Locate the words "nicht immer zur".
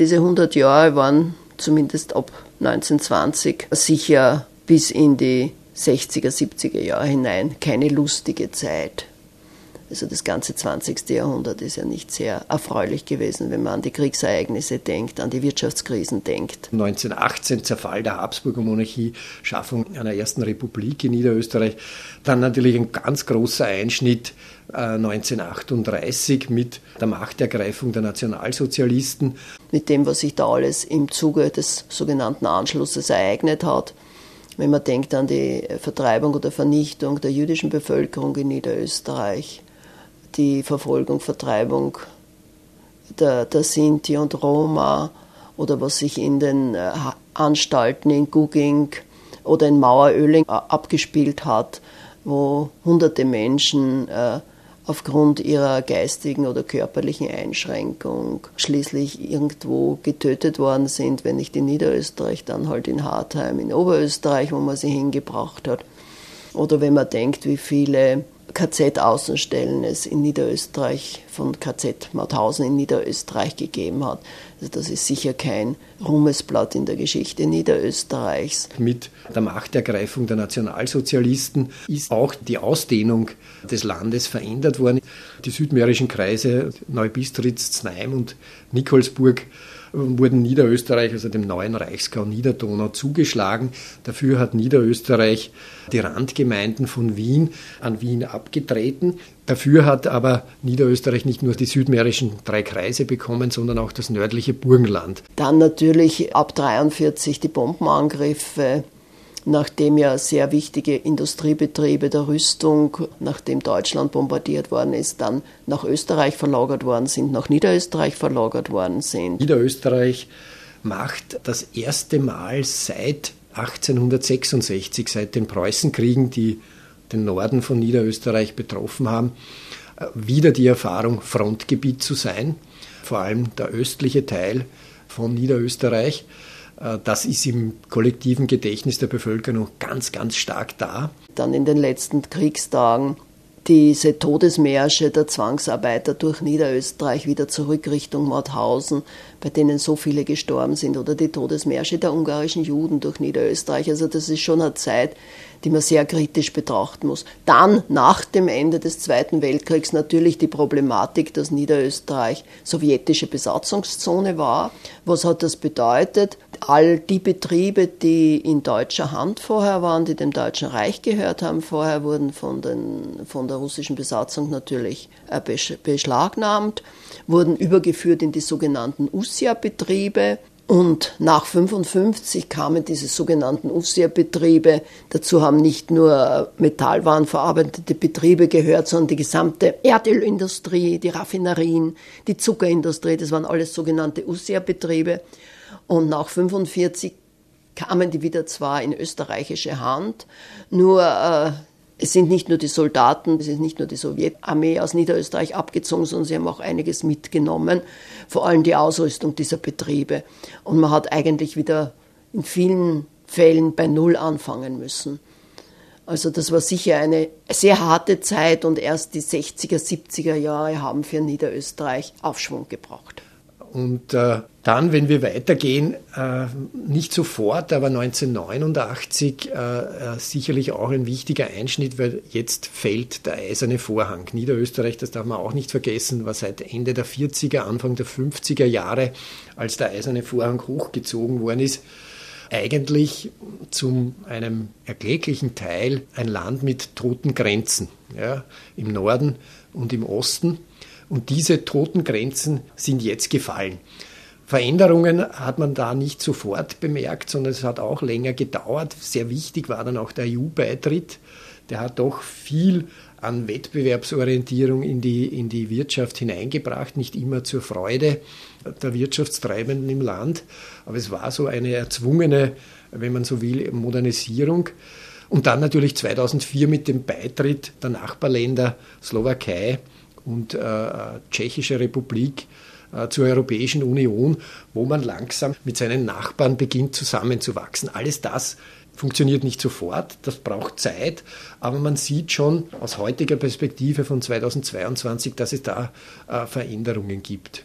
266.96-267.60